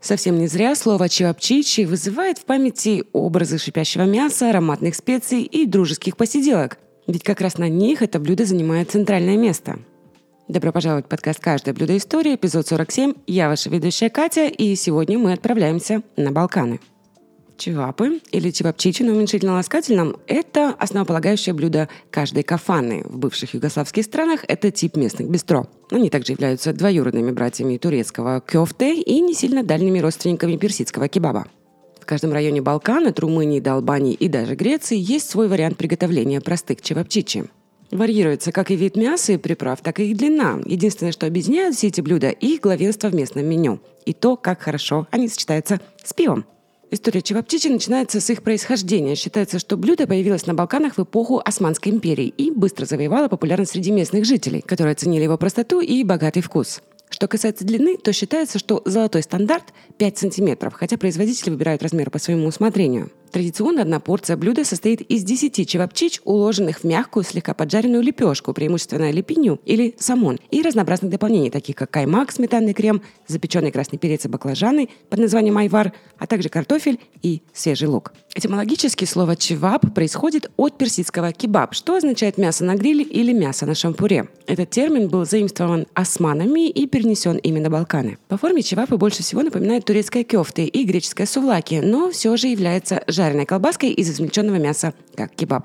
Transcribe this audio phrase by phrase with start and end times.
[0.00, 6.16] Совсем не зря слово «чевапчичи» вызывает в памяти образы шипящего мяса, ароматных специй и дружеских
[6.16, 6.78] посиделок.
[7.06, 9.78] Ведь как раз на них это блюдо занимает центральное место.
[10.48, 13.14] Добро пожаловать в подкаст «Каждое блюдо истории», эпизод 47.
[13.26, 16.80] Я ваша ведущая Катя, и сегодня мы отправляемся на Балканы.
[17.60, 23.02] Чевапы или чевапчичи на уменьшительно-ласкательном– это основополагающее блюдо каждой кафаны.
[23.04, 25.66] В бывших югославских странах это тип местных бистро.
[25.90, 31.48] Они также являются двоюродными братьями турецкого кёфте и не сильно дальними родственниками персидского кебаба.
[32.00, 36.40] В каждом районе Балкан, от Румынии до Албании и даже Греции есть свой вариант приготовления
[36.40, 37.44] простых чевапчичи.
[37.90, 40.60] Варьируется как и вид мяса и приправ, так и их длина.
[40.64, 43.80] Единственное, что объединяют все эти блюда– их главенство в местном меню.
[44.06, 46.46] И то, как хорошо они сочетаются с пивом.
[46.92, 49.14] История чевапчичи начинается с их происхождения.
[49.14, 53.92] Считается, что блюдо появилось на Балканах в эпоху Османской империи и быстро завоевало популярность среди
[53.92, 56.82] местных жителей, которые оценили его простоту и богатый вкус.
[57.08, 62.18] Что касается длины, то считается, что золотой стандарт 5 сантиметров, хотя производители выбирают размер по
[62.18, 63.12] своему усмотрению.
[63.30, 69.10] Традиционно одна порция блюда состоит из 10 чевапчич, уложенных в мягкую, слегка поджаренную лепешку, преимущественно
[69.10, 74.28] лепинью или самон, и разнообразных дополнений, таких как каймак, сметанный крем, запеченный красный перец и
[74.28, 78.12] баклажаны под названием айвар, а также картофель и свежий лук.
[78.34, 83.74] Этимологически слово «чевап» происходит от персидского «кебаб», что означает «мясо на гриле» или «мясо на
[83.74, 84.28] шампуре».
[84.46, 88.18] Этот термин был заимствован османами и перенесен именно на Балканы.
[88.28, 93.02] По форме чевапы больше всего напоминают турецкое кёфты и греческое сувлаки, но все же является
[93.20, 95.64] жареной колбаской из измельченного мяса, как кебаб.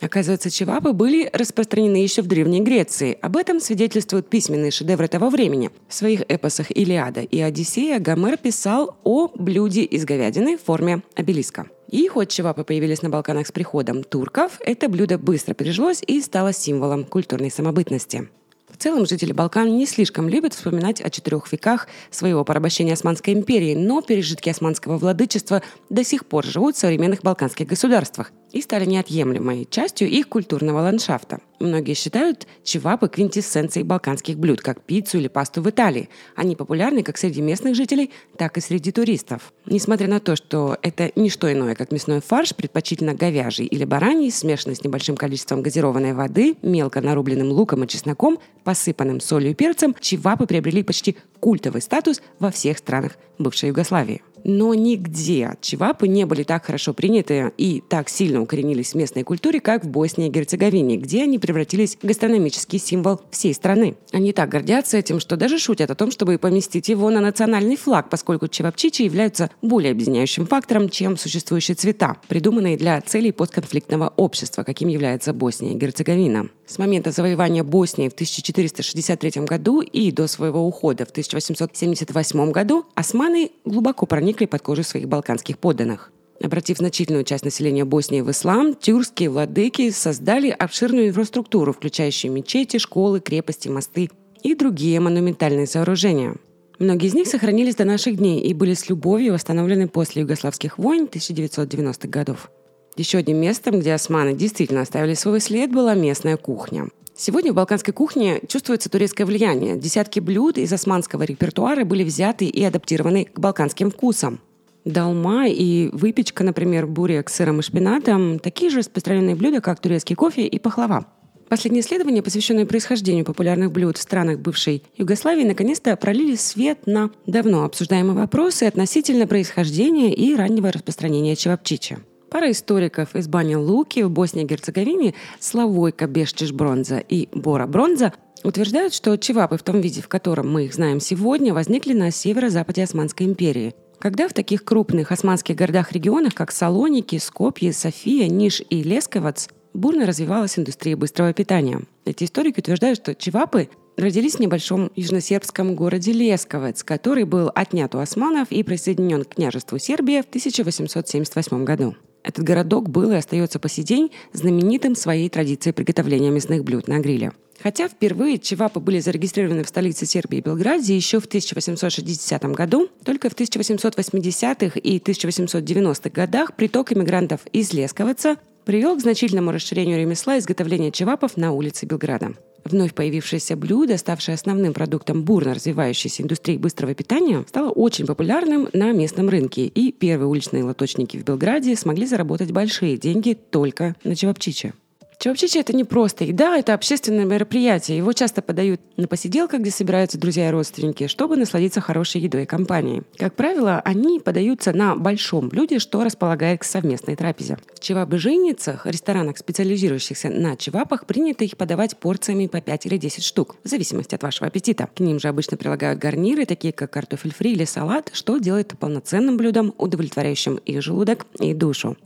[0.00, 3.16] Оказывается, чевапы были распространены еще в Древней Греции.
[3.22, 5.70] Об этом свидетельствуют письменные шедевры того времени.
[5.88, 11.66] В своих эпосах «Илиада» и «Одиссея» Гомер писал о блюде из говядины в форме обелиска.
[11.88, 16.52] И хоть чевапы появились на Балканах с приходом турков, это блюдо быстро прижилось и стало
[16.52, 18.28] символом культурной самобытности.
[18.70, 23.74] В целом жители Балкан не слишком любят вспоминать о четырех веках своего порабощения Османской империи,
[23.74, 29.66] но пережитки османского владычества до сих пор живут в современных балканских государствах и стали неотъемлемой
[29.70, 31.40] частью их культурного ландшафта.
[31.58, 36.08] Многие считают чевапы квинтэссенцией балканских блюд, как пиццу или пасту в Италии.
[36.34, 39.52] Они популярны как среди местных жителей, так и среди туристов.
[39.64, 44.30] Несмотря на то, что это не что иное, как мясной фарш, предпочтительно говяжий или бараний,
[44.30, 49.94] смешанный с небольшим количеством газированной воды, мелко нарубленным луком и чесноком, посыпанным солью и перцем,
[50.00, 56.42] чевапы приобрели почти культовый статус во всех странах бывшей Югославии но нигде чевапы не были
[56.42, 60.96] так хорошо приняты и так сильно укоренились в местной культуре, как в Боснии и Герцеговине,
[60.96, 63.96] где они превратились в гастрономический символ всей страны.
[64.12, 68.08] Они так гордятся этим, что даже шутят о том, чтобы поместить его на национальный флаг,
[68.10, 74.88] поскольку чевапчичи являются более объединяющим фактором, чем существующие цвета, придуманные для целей постконфликтного общества, каким
[74.88, 76.48] является Босния и Герцеговина.
[76.66, 83.52] С момента завоевания Боснии в 1463 году и до своего ухода в 1878 году османы
[83.64, 86.10] глубоко проникли под кожу своих балканских подданных.
[86.42, 93.20] Обратив значительную часть населения Боснии в ислам, тюркские владыки создали обширную инфраструктуру, включающую мечети, школы,
[93.20, 94.10] крепости, мосты
[94.42, 96.34] и другие монументальные сооружения.
[96.80, 101.04] Многие из них сохранились до наших дней и были с любовью восстановлены после югославских войн
[101.10, 102.50] 1990-х годов.
[102.96, 106.88] Еще одним местом, где османы действительно оставили свой след, была местная кухня.
[107.14, 109.76] Сегодня в балканской кухне чувствуется турецкое влияние.
[109.76, 114.40] Десятки блюд из османского репертуара были взяты и адаптированы к балканским вкусам.
[114.86, 120.14] Долма и выпечка, например, бурек с сыром и шпинатом– такие же распространенные блюда, как турецкий
[120.14, 121.06] кофе и пахлава.
[121.48, 127.64] Последние исследования, посвященные происхождению популярных блюд в странах бывшей Югославии, наконец-то пролили свет на давно
[127.64, 131.98] обсуждаемые вопросы относительно происхождения и раннего распространения чевапчичи.
[132.30, 138.12] Пара историков из Бани Луки в Боснии и Герцеговине Славойка Бешчиш Бронза и Бора Бронза
[138.42, 142.82] утверждают, что чевапы в том виде, в котором мы их знаем сегодня, возникли на северо-западе
[142.82, 143.74] Османской империи.
[143.98, 150.58] Когда в таких крупных османских городах-регионах, как Салоники, Скопье, София, Ниш и Лесковац, бурно развивалась
[150.58, 151.82] индустрия быстрого питания.
[152.04, 157.98] Эти историки утверждают, что чевапы родились в небольшом южносербском городе Лесковец, который был отнят у
[157.98, 161.94] османов и присоединен к княжеству Сербия в 1878 году.
[162.26, 166.98] Этот городок был и остается по сей день знаменитым своей традицией приготовления мясных блюд на
[166.98, 167.30] гриле.
[167.62, 173.36] Хотя впервые чевапы были зарегистрированы в столице Сербии Белграде еще в 1860 году, только в
[173.36, 181.36] 1880-х и 1890-х годах приток иммигрантов из Лесковица привел к значительному расширению ремесла изготовления чевапов
[181.36, 182.32] на улице Белграда.
[182.66, 188.90] Вновь появившееся блюдо, ставшее основным продуктом бурно развивающейся индустрии быстрого питания, стало очень популярным на
[188.90, 194.72] местном рынке, и первые уличные лоточники в Белграде смогли заработать большие деньги только на чевапчиче.
[195.18, 197.96] Чевапчичи– это не просто еда, это общественное мероприятие.
[197.96, 202.46] Его часто подают на посиделках, где собираются друзья и родственники, чтобы насладиться хорошей едой и
[202.46, 203.02] компанией.
[203.16, 207.56] Как правило, они подаются на большом блюде, что располагает к совместной трапезе.
[207.74, 213.56] В чевабы-жийницах, ресторанах, специализирующихся на чевапах, принято их подавать порциями по 5 или 10 штук,
[213.64, 214.88] в зависимости от вашего аппетита.
[214.94, 219.38] К ним же обычно прилагают гарниры, такие как картофель фри или салат, что делает полноценным
[219.38, 221.96] блюдом, удовлетворяющим и желудок, и душу.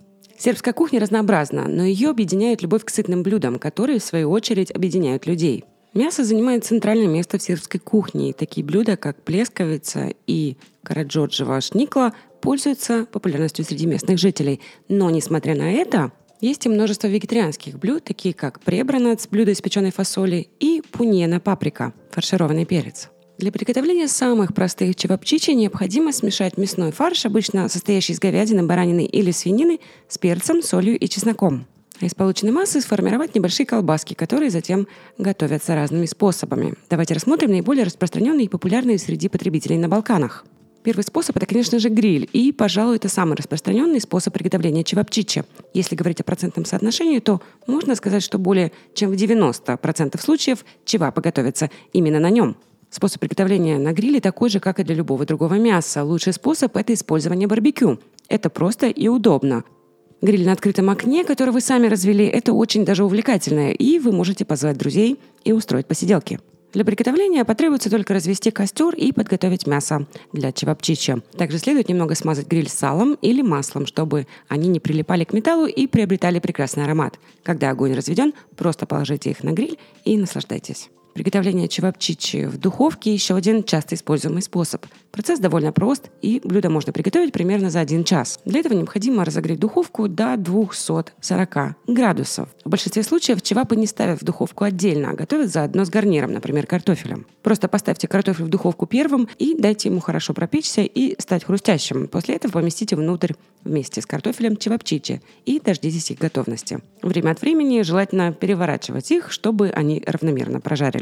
[0.40, 5.26] Сербская кухня разнообразна, но ее объединяет любовь к сытным блюдам, которые, в свою очередь, объединяют
[5.26, 5.66] людей.
[5.92, 12.14] Мясо занимает центральное место в сербской кухне, и такие блюда, как плесковица и караджорджева шникла,
[12.40, 14.62] пользуются популярностью среди местных жителей.
[14.88, 16.10] Но, несмотря на это,
[16.40, 21.92] есть и множество вегетарианских блюд, такие как пребранац, блюдо из печеной фасоли, и пунена паприка,
[22.12, 23.10] фаршированный перец.
[23.40, 29.30] Для приготовления самых простых чевапчичи необходимо смешать мясной фарш, обычно состоящий из говядины, баранины или
[29.30, 31.64] свинины, с перцем, солью и чесноком.
[32.02, 36.74] А из полученной массы сформировать небольшие колбаски, которые затем готовятся разными способами.
[36.90, 40.44] Давайте рассмотрим наиболее распространенные и популярные среди потребителей на Балканах.
[40.82, 42.28] Первый способ– это, конечно же, гриль.
[42.34, 45.44] И, пожалуй, это самый распространенный способ приготовления чевапчичи.
[45.72, 51.22] Если говорить о процентном соотношении, то можно сказать, что более чем в 90% случаев чевапы
[51.22, 52.58] готовятся именно на нем–
[52.90, 56.02] Способ приготовления на гриле такой же, как и для любого другого мяса.
[56.02, 58.00] Лучший способ– это использование барбекю.
[58.28, 59.62] Это просто и удобно.
[60.20, 64.44] Гриль на открытом окне, который вы сами развели, это очень даже увлекательно, и вы можете
[64.44, 66.40] позвать друзей и устроить посиделки.
[66.72, 71.22] Для приготовления потребуется только развести костер и подготовить мясо для чевапчичи.
[71.36, 75.86] Также следует немного смазать гриль салом или маслом, чтобы они не прилипали к металлу и
[75.86, 77.18] приобретали прекрасный аромат.
[77.42, 80.90] Когда огонь разведен, просто положите их на гриль и наслаждайтесь.
[81.14, 84.86] Приготовление чевапчичи в духовке– еще один часто используемый способ.
[85.10, 88.38] Процесс довольно прост, и блюдо можно приготовить примерно за один час.
[88.44, 92.48] Для этого необходимо разогреть духовку до 240 градусов.
[92.64, 96.66] В большинстве случаев чевапы не ставят в духовку отдельно, а готовят заодно с гарниром, например,
[96.66, 97.26] картофелем.
[97.42, 102.06] Просто поставьте картофель в духовку первым и дайте ему хорошо пропечься и стать хрустящим.
[102.06, 103.32] После этого поместите внутрь
[103.64, 106.78] вместе с картофелем чевапчичи и дождитесь их готовности.
[107.02, 110.99] Время от времени желательно переворачивать их, чтобы они равномерно прожарились.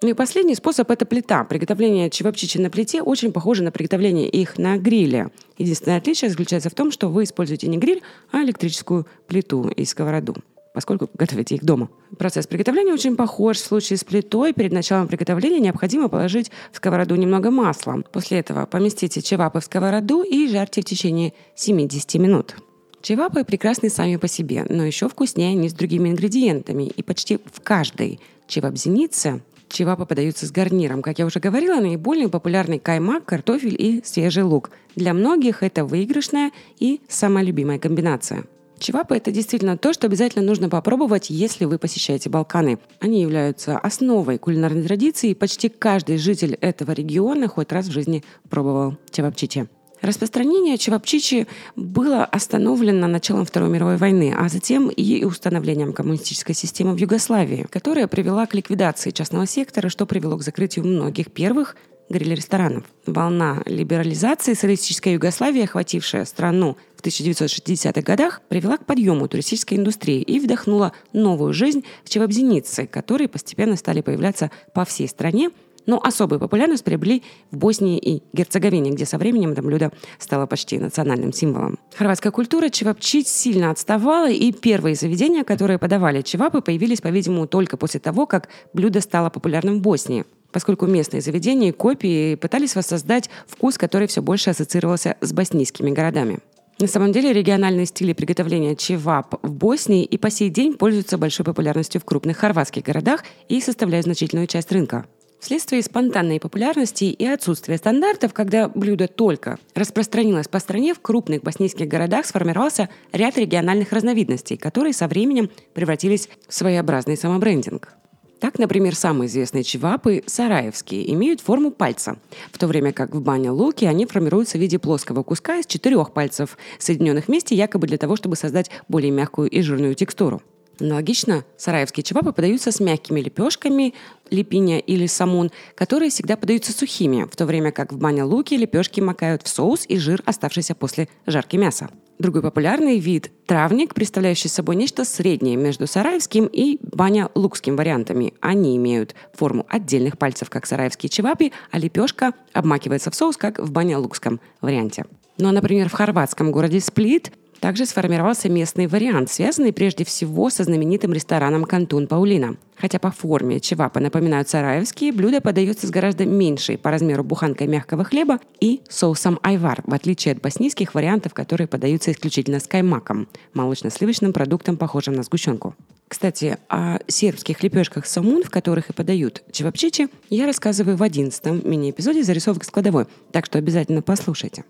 [0.00, 1.42] Ну и последний способ– это плита.
[1.42, 5.30] Приготовление чевапчичи на плите очень похоже на приготовление их на гриле.
[5.56, 10.36] Единственное отличие заключается в том, что вы используете не гриль, а электрическую плиту и сковороду
[10.74, 11.88] поскольку готовите их дома.
[12.18, 13.56] Процесс приготовления очень похож.
[13.56, 18.04] В случае с плитой перед началом приготовления необходимо положить в сковороду немного масла.
[18.12, 22.54] После этого поместите чевапы в сковороду и жарьте в течение 70 минут.
[23.00, 26.84] Чевапы прекрасны сами по себе, но еще вкуснее они с другими ингредиентами.
[26.84, 31.02] И почти в каждой чевап-зенице Чевапы подаются с гарниром.
[31.02, 34.70] Как я уже говорила, наиболее популярный каймак, картофель и свежий лук.
[34.96, 38.44] Для многих это выигрышная и самая любимая комбинация.
[38.78, 42.78] Чевапы– это действительно то, что обязательно нужно попробовать, если вы посещаете Балканы.
[43.00, 48.22] Они являются основой кулинарной традиции, и почти каждый житель этого региона хоть раз в жизни
[48.48, 49.66] пробовал чевапчичи.
[50.00, 56.98] Распространение чевапчичи было остановлено началом Второй мировой войны, а затем и установлением коммунистической системы в
[56.98, 61.76] Югославии, которая привела к ликвидации частного сектора, что привело к закрытию многих первых
[62.08, 62.84] гриль-ресторанов.
[63.06, 70.40] Волна либерализации социалистической Югославии, охватившая страну в 1960-х годах, привела к подъему туристической индустрии и
[70.40, 75.50] вдохнула новую жизнь в чевапзеницы, которые постепенно стали появляться по всей стране
[75.88, 80.78] но особую популярность приобрели в Боснии и Герцеговине, где со временем это блюдо стало почти
[80.78, 81.78] национальным символом.
[81.96, 88.00] Хорватская культура чевапчить сильно отставала, и первые заведения, которые подавали чевапы, появились, по-видимому, только после
[88.00, 93.76] того, как блюдо стало популярным в Боснии поскольку местные заведения и копии пытались воссоздать вкус,
[93.76, 96.38] который все больше ассоциировался с боснийскими городами.
[96.80, 101.44] На самом деле региональные стили приготовления чевап в Боснии и по сей день пользуются большой
[101.44, 105.04] популярностью в крупных хорватских городах и составляют значительную часть рынка.
[105.40, 111.86] Вследствие спонтанной популярности и отсутствия стандартов, когда блюдо только распространилось по стране, в крупных боснийских
[111.86, 117.94] городах сформировался ряд региональных разновидностей, которые со временем превратились в своеобразный самобрендинг.
[118.40, 122.18] Так, например, самые известные чевапы, сараевские, имеют форму пальца,
[122.52, 126.12] в то время как в бане луки они формируются в виде плоского куска из четырех
[126.12, 130.42] пальцев, соединенных вместе якобы для того, чтобы создать более мягкую и жирную текстуру.
[130.80, 133.94] Аналогично, сараевские чевапы подаются с мягкими лепешками,
[134.30, 139.00] лепиня или самун, которые всегда подаются сухими, в то время как в бане луки лепешки
[139.00, 141.88] макают в соус и жир, оставшийся после жарки мяса.
[142.18, 148.34] Другой популярный вид– травник, представляющий собой нечто среднее между сараевским и баня-лукским вариантами.
[148.40, 153.70] Они имеют форму отдельных пальцев, как сараевские чевапи, а лепешка обмакивается в соус, как в
[153.70, 155.06] баня-лукском варианте.
[155.38, 160.64] Ну а, например, в хорватском городе Сплит Также сформировался местный вариант, связанный прежде всего со
[160.64, 162.56] знаменитым рестораном «Кантун Паулина».
[162.76, 168.04] Хотя по форме чевапы напоминают сараевские, блюдо подается с гораздо меньшей по размеру буханкой мягкого
[168.04, 174.32] хлеба и соусом айвар, в отличие от боснийских вариантов, которые подаются исключительно с каймаком, молочно-сливочным
[174.32, 175.74] продуктом, похожим на сгущенку.
[176.06, 182.22] Кстати, о сербских лепешках самун, в которых и подают чевапчичи, я рассказываю в одиннадцатом мини-эпизоде
[182.22, 184.64] «Зарисовок с кладовой», так что обязательно послушайте.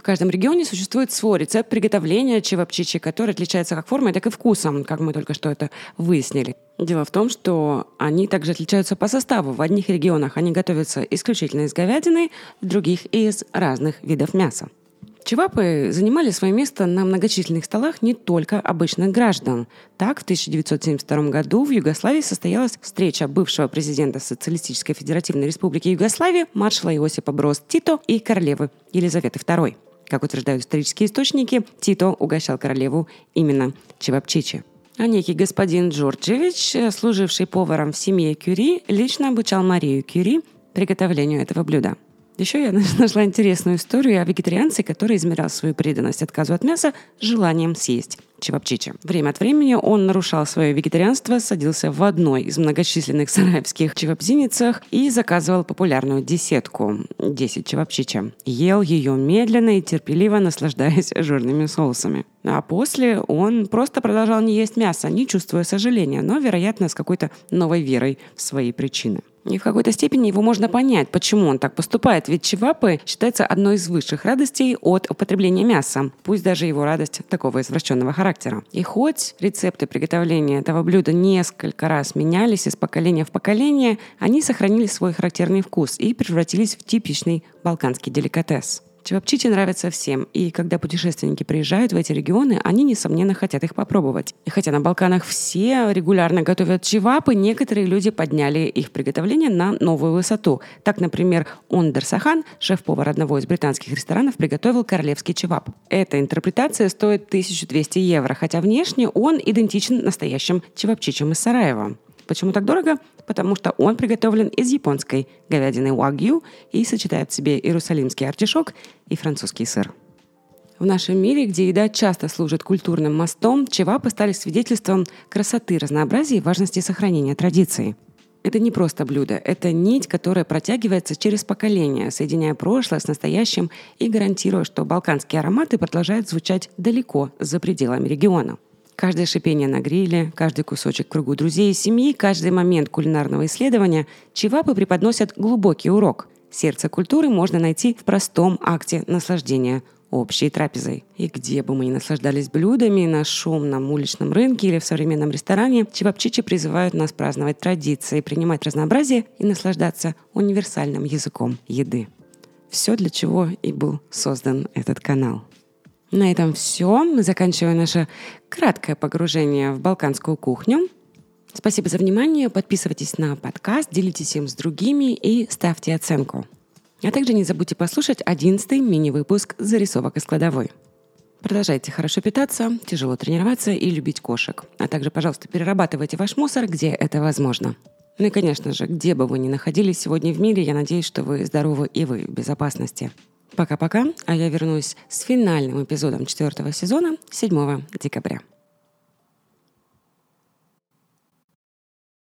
[0.00, 4.82] В каждом регионе существует свой рецепт приготовления чевапчичи, который отличается как формой, так и вкусом,
[4.82, 6.56] как мы только что это выяснили.
[6.78, 9.52] Дело в том, что они также отличаются по составу.
[9.52, 12.30] В одних регионах они готовятся исключительно из говядины,
[12.62, 14.70] в других– из разных видов мяса.
[15.22, 19.66] Чевапы занимали свое место на многочисленных столах не только обычных граждан.
[19.98, 26.96] Так, в 1972 году в Югославии состоялась встреча бывшего президента Социалистической Федеративной Республики Югославии маршала
[26.96, 29.76] Иосипа Брос Тито и королевы Елизаветы II.
[30.10, 34.64] Как утверждают исторические источники, Тито угощал королеву именно Чевапчичи.
[34.98, 40.40] А некий господин Джорджевич, служивший поваром в семье Кюри, лично обучал Марию Кюри
[40.74, 41.96] приготовлению этого блюда.
[42.38, 47.76] Еще я нашла интересную историю о вегетарианце, который измерял свою преданность отказу от мяса желанием
[47.76, 48.94] съесть чевапчичи.
[49.02, 55.10] Время от времени он нарушал свое вегетарианство, садился в одной из многочисленных сараевских чевапзиницах и
[55.10, 58.32] заказывал популярную десятку– 10 чевапчича.
[58.44, 62.26] Ел ее медленно и терпеливо, наслаждаясь жирными соусами.
[62.44, 67.30] А после он просто продолжал не есть мясо, не чувствуя сожаления, но, вероятно, с какой-то
[67.50, 69.20] новой верой в свои причины.
[69.44, 73.76] И в какой-то степени его можно понять, почему он так поступает, ведь чевапы считается одной
[73.76, 78.29] из высших радостей от употребления мяса, пусть даже его радость такого извращенного характера.
[78.72, 84.86] И хоть рецепты приготовления этого блюда несколько раз менялись из поколения в поколение, они сохранили
[84.86, 88.82] свой характерный вкус и превратились в типичный балканский деликатес.
[89.02, 94.34] Чевапчичи нравятся всем, и когда путешественники приезжают в эти регионы, они, несомненно, хотят их попробовать.
[94.44, 100.12] И хотя на Балканах все регулярно готовят чевапы, некоторые люди подняли их приготовление на новую
[100.12, 100.60] высоту.
[100.84, 105.70] Так, например, Ондер Сахан, шеф-повар одного из британских ресторанов, приготовил королевский чевап.
[105.88, 111.96] Эта интерпретация стоит 1200 евро, хотя внешне он идентичен настоящим чевапчичам из Сараева.
[112.26, 112.96] Почему так дорого?
[113.30, 118.74] Потому что он приготовлен из японской говядины вагyu и сочетает в себе иерусалимский артишок
[119.08, 119.94] и французский сыр.
[120.80, 126.40] В нашем мире, где еда часто служит культурным мостом, чевапы стали свидетельством красоты, разнообразия и
[126.40, 127.94] важности сохранения традиций.
[128.42, 133.70] Это не просто блюдо, это нить, которая протягивается через поколения, соединяя прошлое с настоящим
[134.00, 138.58] и гарантируя, что балканские ароматы продолжают звучать далеко за пределами региона.
[139.00, 144.74] Каждое шипение на гриле, каждый кусочек кругу друзей и семьи, каждый момент кулинарного исследования чевапы
[144.74, 146.28] преподносят глубокий урок.
[146.50, 151.04] Сердце культуры можно найти в простом акте наслаждения общей трапезой.
[151.16, 155.86] И где бы мы ни наслаждались блюдами, на шумном уличном рынке или в современном ресторане,
[155.90, 162.08] чевапчичи призывают нас праздновать традиции, принимать разнообразие и наслаждаться универсальным языком еды.
[162.68, 165.44] Все для чего и был создан этот канал.
[166.10, 167.04] На этом все.
[167.04, 168.08] Мы заканчиваем наше
[168.48, 170.88] краткое погружение в балканскую кухню.
[171.52, 172.48] Спасибо за внимание.
[172.48, 176.46] Подписывайтесь на подкаст, делитесь им с другими и ставьте оценку.
[177.02, 180.70] А также не забудьте послушать одиннадцатый мини-выпуск «Зарисовок из кладовой».
[181.40, 184.64] Продолжайте хорошо питаться, тяжело тренироваться и любить кошек.
[184.78, 187.76] А также, пожалуйста, перерабатывайте ваш мусор, где это возможно.
[188.18, 191.22] Ну и, конечно же, где бы вы ни находились сегодня в мире, я надеюсь, что
[191.22, 193.10] вы здоровы и вы в безопасности.
[193.56, 198.40] Пока-пока, а я вернусь с финальным эпизодом четвертого сезона 7 декабря.